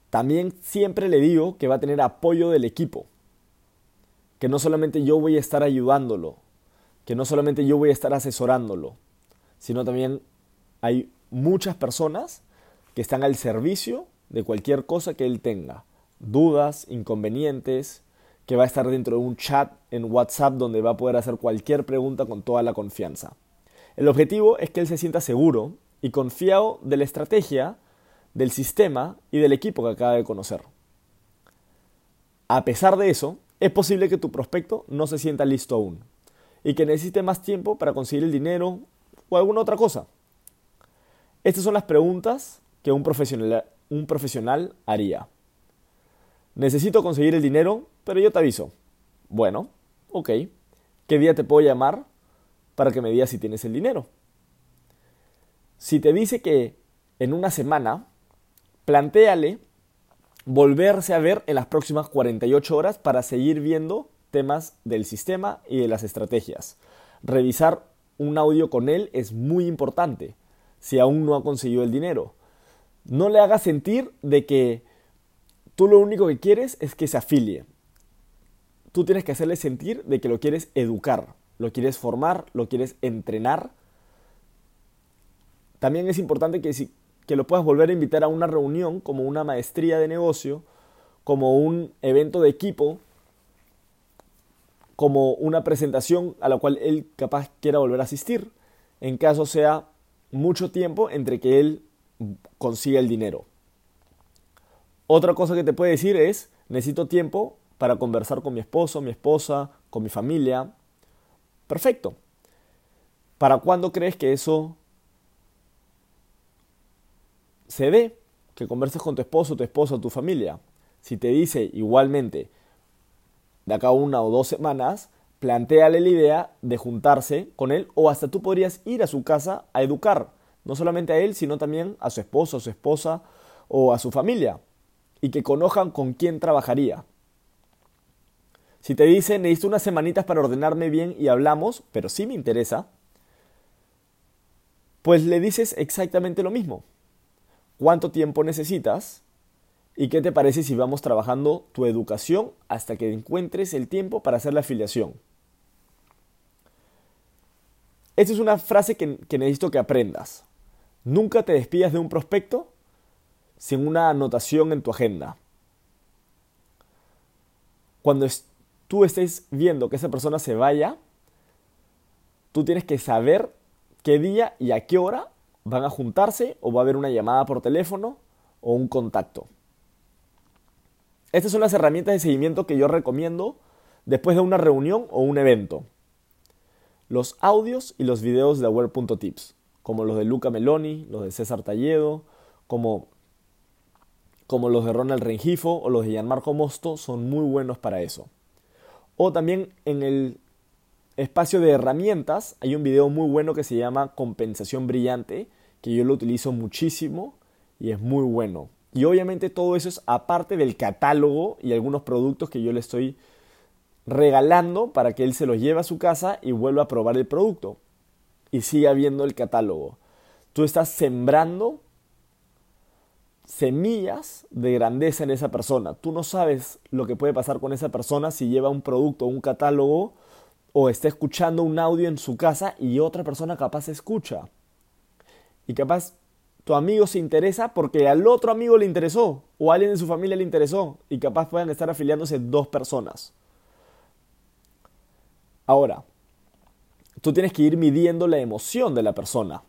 También 0.09 0.53
siempre 0.61 1.09
le 1.09 1.19
digo 1.19 1.57
que 1.57 1.67
va 1.67 1.75
a 1.75 1.79
tener 1.79 2.01
apoyo 2.01 2.49
del 2.49 2.63
equipo. 2.63 3.05
Que 4.39 4.49
no 4.49 4.59
solamente 4.59 5.03
yo 5.03 5.19
voy 5.19 5.37
a 5.37 5.39
estar 5.39 5.63
ayudándolo, 5.63 6.37
que 7.05 7.15
no 7.15 7.25
solamente 7.25 7.65
yo 7.65 7.77
voy 7.77 7.89
a 7.89 7.93
estar 7.93 8.13
asesorándolo, 8.13 8.95
sino 9.59 9.85
también 9.85 10.21
hay 10.81 11.09
muchas 11.29 11.75
personas 11.75 12.41
que 12.93 13.01
están 13.01 13.23
al 13.23 13.35
servicio 13.35 14.07
de 14.29 14.43
cualquier 14.43 14.85
cosa 14.85 15.13
que 15.13 15.25
él 15.25 15.39
tenga. 15.39 15.83
Dudas, 16.19 16.85
inconvenientes, 16.89 18.03
que 18.45 18.55
va 18.55 18.63
a 18.63 18.67
estar 18.67 18.87
dentro 18.87 19.17
de 19.17 19.23
un 19.23 19.35
chat 19.35 19.73
en 19.91 20.11
WhatsApp 20.11 20.53
donde 20.53 20.81
va 20.81 20.91
a 20.91 20.97
poder 20.97 21.15
hacer 21.15 21.37
cualquier 21.37 21.85
pregunta 21.85 22.25
con 22.25 22.41
toda 22.41 22.63
la 22.63 22.73
confianza. 22.73 23.33
El 23.95 24.07
objetivo 24.07 24.57
es 24.59 24.69
que 24.69 24.81
él 24.81 24.87
se 24.87 24.97
sienta 24.97 25.21
seguro 25.21 25.73
y 26.01 26.11
confiado 26.11 26.79
de 26.83 26.97
la 26.97 27.03
estrategia 27.03 27.77
del 28.33 28.51
sistema 28.51 29.17
y 29.31 29.39
del 29.39 29.53
equipo 29.53 29.83
que 29.83 29.91
acaba 29.91 30.13
de 30.13 30.23
conocer. 30.23 30.61
A 32.47 32.65
pesar 32.65 32.97
de 32.97 33.09
eso, 33.09 33.37
es 33.59 33.71
posible 33.71 34.09
que 34.09 34.17
tu 34.17 34.31
prospecto 34.31 34.85
no 34.87 35.07
se 35.07 35.17
sienta 35.17 35.45
listo 35.45 35.75
aún 35.75 36.03
y 36.63 36.73
que 36.73 36.85
necesite 36.85 37.21
más 37.21 37.41
tiempo 37.41 37.77
para 37.77 37.93
conseguir 37.93 38.23
el 38.23 38.31
dinero 38.31 38.79
o 39.29 39.37
alguna 39.37 39.61
otra 39.61 39.75
cosa. 39.75 40.07
Estas 41.43 41.63
son 41.63 41.75
las 41.75 41.83
preguntas 41.83 42.61
que 42.81 42.91
un 42.91 43.03
profesional, 43.03 44.75
haría. 44.85 45.27
Necesito 46.55 47.03
conseguir 47.03 47.35
el 47.35 47.41
dinero, 47.41 47.87
pero 48.03 48.19
yo 48.19 48.31
te 48.31 48.39
aviso. 48.39 48.71
Bueno, 49.29 49.69
ok. 50.09 50.29
¿Qué 51.07 51.19
día 51.19 51.35
te 51.35 51.43
puedo 51.43 51.65
llamar 51.65 52.05
para 52.73 52.91
que 52.91 53.01
me 53.01 53.11
digas 53.11 53.29
si 53.29 53.37
tienes 53.37 53.63
el 53.65 53.73
dinero? 53.73 54.07
Si 55.77 55.99
te 55.99 56.13
dice 56.13 56.41
que 56.41 56.75
en 57.19 57.33
una 57.33 57.51
semana 57.51 58.07
plantéale 58.85 59.59
volverse 60.45 61.13
a 61.13 61.19
ver 61.19 61.43
en 61.47 61.55
las 61.55 61.65
próximas 61.65 62.07
48 62.09 62.77
horas 62.77 62.97
para 62.97 63.23
seguir 63.23 63.59
viendo 63.59 64.09
temas 64.31 64.77
del 64.83 65.05
sistema 65.05 65.61
y 65.67 65.79
de 65.79 65.87
las 65.87 66.03
estrategias. 66.03 66.77
Revisar 67.23 67.83
un 68.17 68.37
audio 68.37 68.69
con 68.69 68.87
él 68.87 69.09
es 69.13 69.33
muy 69.33 69.65
importante 69.65 70.35
si 70.79 70.99
aún 70.99 71.25
no 71.25 71.35
ha 71.35 71.43
conseguido 71.43 71.83
el 71.83 71.91
dinero. 71.91 72.35
No 73.05 73.29
le 73.29 73.39
hagas 73.39 73.63
sentir 73.63 74.11
de 74.21 74.45
que 74.45 74.83
tú 75.75 75.87
lo 75.87 75.99
único 75.99 76.27
que 76.27 76.39
quieres 76.39 76.77
es 76.79 76.95
que 76.95 77.07
se 77.07 77.17
afilie. 77.17 77.65
Tú 78.91 79.03
tienes 79.03 79.23
que 79.23 79.31
hacerle 79.31 79.55
sentir 79.55 80.03
de 80.05 80.21
que 80.21 80.29
lo 80.29 80.39
quieres 80.39 80.69
educar, 80.75 81.35
lo 81.57 81.73
quieres 81.73 81.97
formar, 81.97 82.45
lo 82.53 82.69
quieres 82.69 82.95
entrenar. 83.01 83.71
También 85.79 86.07
es 86.07 86.17
importante 86.17 86.61
que 86.61 86.73
si 86.73 86.93
que 87.25 87.35
lo 87.35 87.47
puedas 87.47 87.65
volver 87.65 87.89
a 87.89 87.93
invitar 87.93 88.23
a 88.23 88.27
una 88.27 88.47
reunión 88.47 88.99
como 88.99 89.23
una 89.23 89.43
maestría 89.43 89.99
de 89.99 90.07
negocio, 90.07 90.63
como 91.23 91.57
un 91.57 91.91
evento 92.01 92.41
de 92.41 92.49
equipo, 92.49 92.99
como 94.95 95.33
una 95.33 95.63
presentación 95.63 96.35
a 96.39 96.49
la 96.49 96.57
cual 96.57 96.77
él 96.81 97.07
capaz 97.15 97.51
quiera 97.59 97.79
volver 97.79 97.99
a 97.99 98.03
asistir, 98.03 98.51
en 99.01 99.17
caso 99.17 99.45
sea 99.45 99.87
mucho 100.31 100.71
tiempo 100.71 101.09
entre 101.09 101.39
que 101.39 101.59
él 101.59 101.83
consiga 102.57 102.99
el 102.99 103.07
dinero. 103.07 103.45
Otra 105.07 105.33
cosa 105.33 105.55
que 105.55 105.63
te 105.63 105.73
puede 105.73 105.91
decir 105.91 106.15
es, 106.15 106.49
necesito 106.69 107.07
tiempo 107.07 107.57
para 107.77 107.97
conversar 107.97 108.41
con 108.41 108.53
mi 108.53 108.59
esposo, 108.59 109.01
mi 109.01 109.11
esposa, 109.11 109.71
con 109.89 110.03
mi 110.03 110.09
familia. 110.09 110.73
Perfecto. 111.67 112.13
¿Para 113.37 113.57
cuándo 113.57 113.91
crees 113.91 114.15
que 114.15 114.33
eso 114.33 114.77
se 117.67 117.89
ve 117.89 118.17
que 118.55 118.67
converses 118.67 119.01
con 119.01 119.15
tu 119.15 119.21
esposo, 119.21 119.55
tu 119.55 119.63
esposa, 119.63 119.99
tu 119.99 120.09
familia. 120.09 120.59
Si 121.01 121.17
te 121.17 121.27
dice 121.27 121.69
igualmente 121.73 122.49
de 123.65 123.73
acá 123.73 123.91
una 123.91 124.21
o 124.21 124.31
dos 124.31 124.47
semanas, 124.47 125.09
planteale 125.39 125.99
la 125.99 126.09
idea 126.09 126.51
de 126.61 126.77
juntarse 126.77 127.49
con 127.55 127.71
él 127.71 127.87
o 127.93 128.09
hasta 128.09 128.29
tú 128.29 128.41
podrías 128.41 128.81
ir 128.85 129.03
a 129.03 129.07
su 129.07 129.23
casa 129.23 129.65
a 129.73 129.83
educar, 129.83 130.31
no 130.63 130.75
solamente 130.75 131.13
a 131.13 131.17
él, 131.17 131.35
sino 131.35 131.57
también 131.57 131.97
a 131.99 132.09
su 132.09 132.21
esposo, 132.21 132.57
a 132.57 132.59
su 132.59 132.69
esposa 132.69 133.23
o 133.67 133.93
a 133.93 133.99
su 133.99 134.11
familia 134.11 134.59
y 135.21 135.29
que 135.29 135.43
conozcan 135.43 135.91
con 135.91 136.13
quién 136.13 136.39
trabajaría. 136.39 137.03
Si 138.79 138.95
te 138.95 139.03
dice 139.03 139.39
necesito 139.39 139.67
unas 139.67 139.81
semanitas 139.81 140.25
para 140.25 140.39
ordenarme 140.39 140.89
bien 140.89 141.15
y 141.19 141.27
hablamos, 141.27 141.83
pero 141.91 142.07
sí 142.07 142.27
me 142.27 142.35
interesa, 142.35 142.87
pues 145.01 145.23
le 145.23 145.39
dices 145.39 145.75
exactamente 145.77 146.41
lo 146.41 146.51
mismo 146.51 146.83
cuánto 147.79 148.11
tiempo 148.11 148.43
necesitas 148.43 149.21
y 149.95 150.09
qué 150.09 150.21
te 150.21 150.31
parece 150.31 150.63
si 150.63 150.75
vamos 150.75 151.01
trabajando 151.01 151.65
tu 151.71 151.85
educación 151.85 152.51
hasta 152.67 152.97
que 152.97 153.11
encuentres 153.13 153.73
el 153.73 153.87
tiempo 153.87 154.21
para 154.21 154.37
hacer 154.37 154.53
la 154.53 154.59
afiliación. 154.59 155.13
Esta 158.15 158.33
es 158.33 158.39
una 158.39 158.57
frase 158.57 158.95
que, 158.95 159.07
necesito 159.37 159.71
que 159.71 159.77
aprendas. 159.77 160.45
Nunca 161.03 161.43
te 161.43 161.53
despidas 161.53 161.93
de 161.93 161.99
un 161.99 162.09
prospecto 162.09 162.67
sin 163.57 163.87
una 163.87 164.09
anotación 164.09 164.71
en 164.71 164.81
tu 164.81 164.91
agenda. 164.91 165.37
Cuando 168.01 168.27
tú 168.87 169.03
estés 169.03 169.47
viendo 169.51 169.89
que 169.89 169.95
esa 169.95 170.09
persona 170.09 170.39
se 170.39 170.55
vaya, 170.55 170.97
tú 172.51 172.63
tienes 172.63 172.85
que 172.85 172.97
saber 172.97 173.53
qué 174.03 174.19
día 174.19 174.55
y 174.59 174.71
a 174.71 174.85
qué 174.85 174.97
hora 174.97 175.29
van 175.65 175.83
a 175.83 175.89
juntarse 175.89 176.57
o 176.61 176.71
va 176.71 176.81
a 176.81 176.83
haber 176.83 176.95
una 176.95 177.09
llamada 177.09 177.43
por 177.45 177.59
teléfono 177.59 178.17
o 178.61 178.73
un 178.73 178.87
contacto. 178.87 179.47
Estas 181.31 181.51
son 181.51 181.61
las 181.61 181.73
herramientas 181.73 182.13
de 182.13 182.19
seguimiento 182.19 182.67
que 182.67 182.77
yo 182.77 182.87
recomiendo 182.87 183.57
después 184.05 184.37
de 184.37 184.41
una 184.41 184.57
reunión 184.57 185.07
o 185.09 185.21
un 185.21 185.37
evento. 185.39 185.83
Los 187.09 187.35
audios 187.41 187.95
y 187.97 188.03
los 188.03 188.21
videos 188.21 188.59
de 188.59 188.67
Aware.tips, 188.67 189.55
como 189.81 190.05
los 190.05 190.17
de 190.17 190.23
Luca 190.23 190.51
Meloni, 190.51 191.07
los 191.09 191.23
de 191.23 191.31
César 191.31 191.63
Talledo, 191.63 192.23
como, 192.67 193.07
como 194.45 194.69
los 194.69 194.85
de 194.85 194.93
Ronald 194.93 195.23
Rengifo 195.23 195.81
o 195.81 195.89
los 195.89 196.05
de 196.05 196.11
Gianmarco 196.11 196.53
Mosto, 196.53 196.95
son 196.95 197.27
muy 197.27 197.43
buenos 197.43 197.79
para 197.79 198.01
eso. 198.01 198.27
O 199.17 199.33
también 199.33 199.73
en 199.85 200.03
el 200.03 200.39
espacio 201.17 201.61
de 201.61 201.71
herramientas 201.71 202.55
hay 202.59 202.75
un 202.75 202.83
video 202.83 203.09
muy 203.09 203.29
bueno 203.29 203.53
que 203.53 203.63
se 203.63 203.75
llama 203.75 204.13
Compensación 204.15 204.87
Brillante, 204.87 205.47
que 205.81 205.93
yo 205.93 206.03
lo 206.03 206.13
utilizo 206.13 206.51
muchísimo 206.51 207.35
y 207.79 207.91
es 207.91 207.99
muy 207.99 208.23
bueno. 208.23 208.69
Y 208.93 209.05
obviamente 209.05 209.49
todo 209.49 209.75
eso 209.75 209.89
es 209.89 210.01
aparte 210.05 210.57
del 210.57 210.77
catálogo 210.77 211.57
y 211.61 211.73
algunos 211.73 212.03
productos 212.03 212.49
que 212.49 212.61
yo 212.61 212.71
le 212.71 212.79
estoy 212.79 213.17
regalando 214.05 214.91
para 214.91 215.13
que 215.13 215.23
él 215.23 215.33
se 215.33 215.45
los 215.45 215.59
lleve 215.59 215.79
a 215.79 215.83
su 215.83 215.97
casa 215.97 216.39
y 216.41 216.51
vuelva 216.51 216.83
a 216.83 216.87
probar 216.87 217.17
el 217.17 217.25
producto 217.25 217.77
y 218.51 218.61
siga 218.61 218.93
viendo 218.93 219.23
el 219.23 219.35
catálogo. 219.35 219.97
Tú 220.53 220.63
estás 220.63 220.89
sembrando 220.89 221.81
semillas 223.45 224.47
de 224.49 224.73
grandeza 224.73 225.23
en 225.23 225.31
esa 225.31 225.51
persona. 225.51 225.93
Tú 225.93 226.11
no 226.11 226.23
sabes 226.23 226.79
lo 226.89 227.05
que 227.05 227.15
puede 227.15 227.33
pasar 227.33 227.59
con 227.59 227.73
esa 227.73 227.89
persona 227.89 228.31
si 228.31 228.47
lleva 228.49 228.69
un 228.69 228.81
producto 228.81 229.25
o 229.25 229.29
un 229.29 229.41
catálogo 229.41 230.13
o 230.77 230.89
está 230.89 231.07
escuchando 231.07 231.63
un 231.63 231.79
audio 231.79 232.09
en 232.09 232.17
su 232.17 232.35
casa 232.35 232.75
y 232.77 232.99
otra 232.99 233.23
persona 233.23 233.55
capaz 233.55 233.87
escucha. 233.87 234.49
Y 235.67 235.73
capaz 235.73 236.15
tu 236.65 236.73
amigo 236.73 237.07
se 237.07 237.17
interesa 237.17 237.73
porque 237.73 238.09
al 238.09 238.27
otro 238.27 238.51
amigo 238.51 238.77
le 238.77 238.85
interesó 238.85 239.43
o 239.57 239.71
a 239.71 239.75
alguien 239.75 239.93
de 239.93 239.97
su 239.97 240.05
familia 240.05 240.35
le 240.35 240.43
interesó 240.43 240.97
y 241.07 241.17
capaz 241.17 241.47
puedan 241.47 241.69
estar 241.69 241.89
afiliándose 241.89 242.39
dos 242.39 242.67
personas. 242.67 243.33
Ahora, 245.65 246.03
tú 247.21 247.31
tienes 247.31 247.53
que 247.53 247.61
ir 247.61 247.77
midiendo 247.77 248.27
la 248.27 248.39
emoción 248.39 248.93
de 248.93 249.03
la 249.03 249.15
persona. 249.15 249.63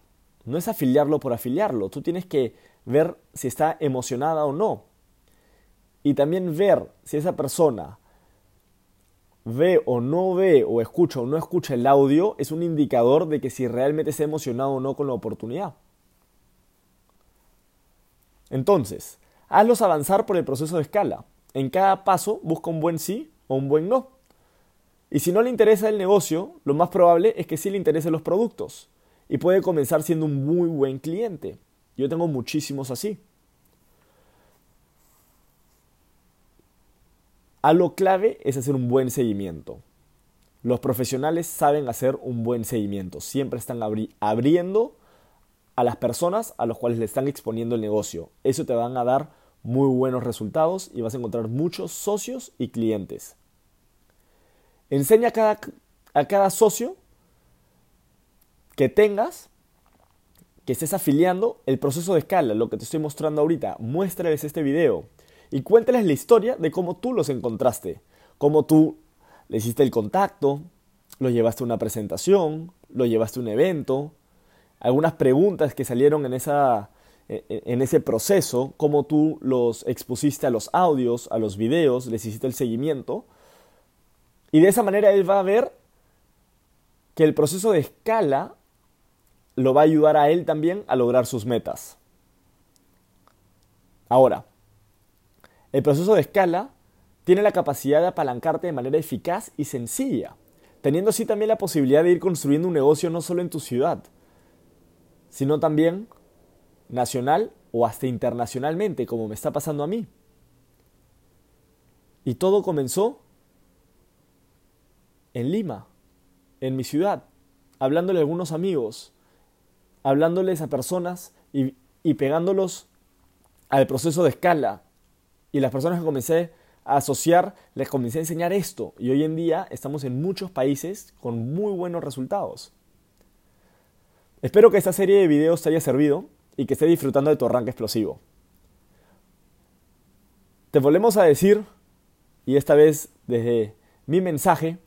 No 0.45 0.59
es 0.59 0.67
afiliarlo 0.67 1.21
por 1.21 1.33
afiliarlo, 1.33 1.89
tú 1.89 2.03
tienes 2.03 2.27
que 2.27 2.57
ver 2.85 3.17
si 3.33 3.47
está 3.47 3.77
emocionada 3.79 4.45
o 4.45 4.53
no. 4.53 4.83
Y 6.03 6.15
también 6.15 6.57
ver 6.57 6.91
si 7.05 7.17
esa 7.17 7.37
persona 7.37 8.01
ve 9.47 9.81
o 9.87 10.01
no 10.01 10.35
ve 10.35 10.65
o 10.65 10.81
escucha 10.81 11.21
o 11.21 11.27
no 11.27 11.37
escucha 11.37 11.75
el 11.75 11.87
audio 11.87 12.35
es 12.37 12.51
un 12.51 12.65
indicador 12.65 13.29
de 13.29 13.41
que 13.41 13.49
si 13.49 13.69
realmente 13.69 14.11
está 14.11 14.25
emocionado 14.25 14.73
o 14.73 14.81
no 14.81 14.97
con 14.97 15.07
la 15.07 15.13
oportunidad. 15.13 15.75
Entonces, 18.51 19.21
hazlos 19.49 19.83
avanzar 19.83 20.27
por 20.27 20.37
el 20.37 20.45
proceso 20.45 20.77
de 20.77 20.83
escala. 20.83 21.25
En 21.55 21.71
cada 21.71 22.03
paso 22.03 22.41
busca 22.43 22.71
un 22.71 22.81
buen 22.81 22.99
sí 22.99 23.31
o 23.47 23.55
un 23.55 23.69
buen 23.69 23.89
no. 23.89 24.11
Y 25.11 25.21
si 25.21 25.31
no 25.31 25.43
le 25.43 25.51
interesa 25.51 25.89
el 25.89 25.97
negocio, 25.97 26.61
lo 26.65 26.75
más 26.75 26.89
probable 26.89 27.33
es 27.37 27.47
que 27.47 27.57
sí 27.57 27.71
le 27.71 27.77
interesen 27.77 28.11
los 28.11 28.23
productos. 28.23 28.91
Y 29.29 29.39
puede 29.39 29.63
comenzar 29.63 30.03
siendo 30.03 30.27
un 30.27 30.45
muy 30.45 30.69
buen 30.69 30.99
cliente. 30.99 31.57
Yo 31.97 32.09
tengo 32.09 32.27
muchísimos 32.27 32.91
así. 32.91 33.21
A 37.63 37.73
lo 37.73 37.95
clave 37.95 38.39
es 38.45 38.57
hacer 38.57 38.75
un 38.75 38.89
buen 38.89 39.11
seguimiento. 39.11 39.81
Los 40.63 40.81
profesionales 40.81 41.47
saben 41.47 41.89
hacer 41.89 42.19
un 42.21 42.43
buen 42.43 42.65
seguimiento. 42.65 43.21
Siempre 43.21 43.59
están 43.59 43.81
abriendo 44.21 44.97
a 45.77 45.85
las 45.85 45.97
personas 45.97 46.55
a 46.59 46.67
las 46.67 46.79
cuales 46.79 46.99
le 46.99 47.05
están 47.05 47.29
exponiendo 47.29 47.75
el 47.75 47.81
negocio. 47.81 48.31
Eso 48.43 48.67
te 48.67 48.75
van 48.75 48.97
a 48.97 49.05
dar 49.05 49.31
muy 49.63 49.89
buenos 49.89 50.25
resultados 50.25 50.91
y 50.95 51.03
vas 51.03 51.15
a 51.15 51.19
encontrar 51.19 51.49
muchos 51.49 51.93
socios 51.93 52.53
y 52.59 52.69
clientes. 52.69 53.37
Enseña 54.91 55.29
a 55.29 55.33
cada, 55.33 55.61
a 56.15 56.25
cada 56.27 56.51
socio 56.51 56.97
que 58.77 58.89
tengas, 58.89 59.51
que 60.65 60.73
estés 60.73 60.93
afiliando, 60.93 61.61
el 61.67 61.79
proceso 61.79 62.15
de 62.15 62.21
escala, 62.21 62.55
lo 62.55 62.71
que 62.71 62.77
te 62.77 62.85
estoy 62.85 63.01
mostrando 63.01 63.41
ahorita. 63.41 63.77
Muéstrales 63.79 64.45
este 64.45 64.63
video 64.63 65.05
y 65.51 65.63
cuéntales 65.63 66.05
la 66.05 66.13
historia 66.13 66.57
de 66.57 66.71
cómo 66.71 66.97
tú 66.97 67.13
los 67.13 67.29
encontraste, 67.29 68.01
cómo 68.39 68.65
tú 68.65 68.99
le 69.49 69.59
hiciste 69.59 69.83
el 69.83 69.91
contacto, 69.91 70.61
lo 71.19 71.31
llevaste 71.31 71.63
a 71.63 71.67
una 71.67 71.79
presentación, 71.79 72.73
lo 72.93 73.07
llevaste 73.07 73.39
a 73.39 73.43
un 73.43 73.49
evento, 73.49 74.13
algunas 74.81 75.15
preguntas 75.15 75.75
que 75.75 75.85
salieron 75.85 76.27
en, 76.27 76.35
esa, 76.35 76.91
e, 77.29 77.45
e, 77.49 77.63
en 77.67 77.83
ese 77.83 78.01
proceso, 78.01 78.75
cómo 78.77 79.05
tú 79.05 79.39
los 79.41 79.87
expusiste 79.87 80.47
a 80.47 80.51
los 80.51 80.71
audios, 80.73 81.29
a 81.31 81.39
los 81.39 81.57
videos, 81.57 82.07
les 82.07 82.25
hiciste 82.25 82.47
el 82.47 82.55
seguimiento. 82.55 83.25
Y 84.53 84.61
de 84.61 84.69
esa 84.69 84.83
manera 84.83 85.13
él 85.13 85.29
va 85.29 85.41
a 85.41 85.43
ver 85.43 85.73
que 87.15 87.25
el 87.25 87.35
proceso 87.35 87.73
de 87.73 87.81
escala 87.81 88.55
lo 89.55 89.73
va 89.73 89.81
a 89.81 89.85
ayudar 89.85 90.17
a 90.17 90.29
él 90.31 90.45
también 90.45 90.85
a 90.87 90.97
lograr 90.97 91.25
sus 91.25 91.47
metas. 91.47 91.97
Ahora, 94.09 94.45
el 95.77 95.83
proceso 95.83 96.15
de 96.15 96.23
escala 96.23 96.71
tiene 97.25 97.43
la 97.43 97.53
capacidad 97.53 98.01
de 98.01 98.07
apalancarte 98.07 98.67
de 98.67 98.73
manera 98.73 98.97
eficaz 98.97 99.53
y 99.59 99.65
sencilla, 99.65 100.35
teniendo 100.81 101.11
así 101.11 101.27
también 101.27 101.51
la 101.51 101.59
posibilidad 101.59 102.03
de 102.03 102.13
ir 102.13 102.19
construyendo 102.19 102.69
un 102.69 102.73
negocio 102.73 103.11
no 103.11 103.21
solo 103.21 103.43
en 103.43 103.51
tu 103.51 103.61
ciudad, 103.61 104.03
sino 105.29 105.61
también 105.61 106.09
nacional 106.89 107.53
o 107.73 107.85
hasta 107.85 108.07
internacionalmente, 108.07 109.05
como 109.05 109.29
me 109.29 109.35
está 109.35 109.53
pasando 109.53 109.85
a 109.85 109.87
mí. 109.87 110.07
Y 112.25 112.37
todo 112.37 112.63
comenzó 112.63 113.21
en 115.35 115.53
Lima, 115.53 115.89
en 116.63 116.75
mi 116.75 116.85
ciudad, 116.85 117.25
hablándole 117.79 118.21
a 118.21 118.23
algunos 118.23 118.53
amigos, 118.53 119.13
hablándoles 120.03 120.63
a 120.63 120.69
personas 120.69 121.35
y, 121.53 121.75
y 122.03 122.15
pegándolos 122.15 122.89
al 123.69 123.87
proceso 123.87 124.23
de 124.23 124.31
escala. 124.31 124.86
Y 125.53 125.61
las 125.61 125.71
personas 125.71 125.99
que 125.99 126.05
comencé 126.05 126.51
a 126.85 126.97
asociar, 126.97 127.55
les 127.75 127.89
comencé 127.89 128.19
a 128.19 128.23
enseñar 128.23 128.53
esto. 128.53 128.95
Y 128.99 129.11
hoy 129.11 129.25
en 129.25 129.37
día 129.37 129.67
estamos 129.71 130.05
en 130.05 130.23
muchos 130.23 130.51
países 130.51 131.15
con 131.21 131.55
muy 131.55 131.73
buenos 131.73 132.03
resultados. 132.03 132.73
Espero 134.43 134.71
que 134.71 134.79
esta 134.79 134.93
serie 134.93 135.19
de 135.19 135.29
videos 135.29 135.63
te 135.63 135.71
haya 135.71 135.81
servido 135.81 136.27
y 136.57 136.67
que 136.67 136.75
estés 136.75 136.89
disfrutando 136.89 137.31
de 137.31 137.37
tu 137.37 137.47
arranque 137.47 137.71
explosivo. 137.71 138.21
Te 140.71 140.79
volvemos 140.79 141.17
a 141.17 141.25
decir, 141.25 141.65
y 142.45 142.57
esta 142.57 142.75
vez 142.75 143.09
desde 143.27 143.75
mi 144.07 144.21
mensaje, 144.21 144.79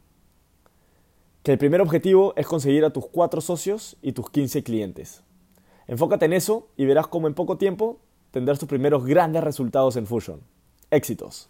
que 1.44 1.54
el 1.54 1.58
primer 1.58 1.82
objetivo 1.82 2.34
es 2.36 2.46
conseguir 2.48 2.86
a 2.86 2.94
tus 2.94 3.08
cuatro 3.08 3.42
socios 3.42 3.98
y 4.02 4.12
tus 4.12 4.30
15 4.30 4.64
clientes. 4.64 5.24
Enfócate 5.88 6.26
en 6.26 6.34
eso 6.34 6.70
y 6.78 6.86
verás 6.86 7.08
cómo 7.08 7.28
en 7.28 7.34
poco 7.34 7.58
tiempo 7.58 8.00
tendrás 8.32 8.60
tus 8.60 8.70
primeros 8.70 9.06
grandes 9.06 9.44
resultados 9.44 9.96
en 9.96 10.08
Fusion. 10.08 10.42
Éxitos. 10.92 11.50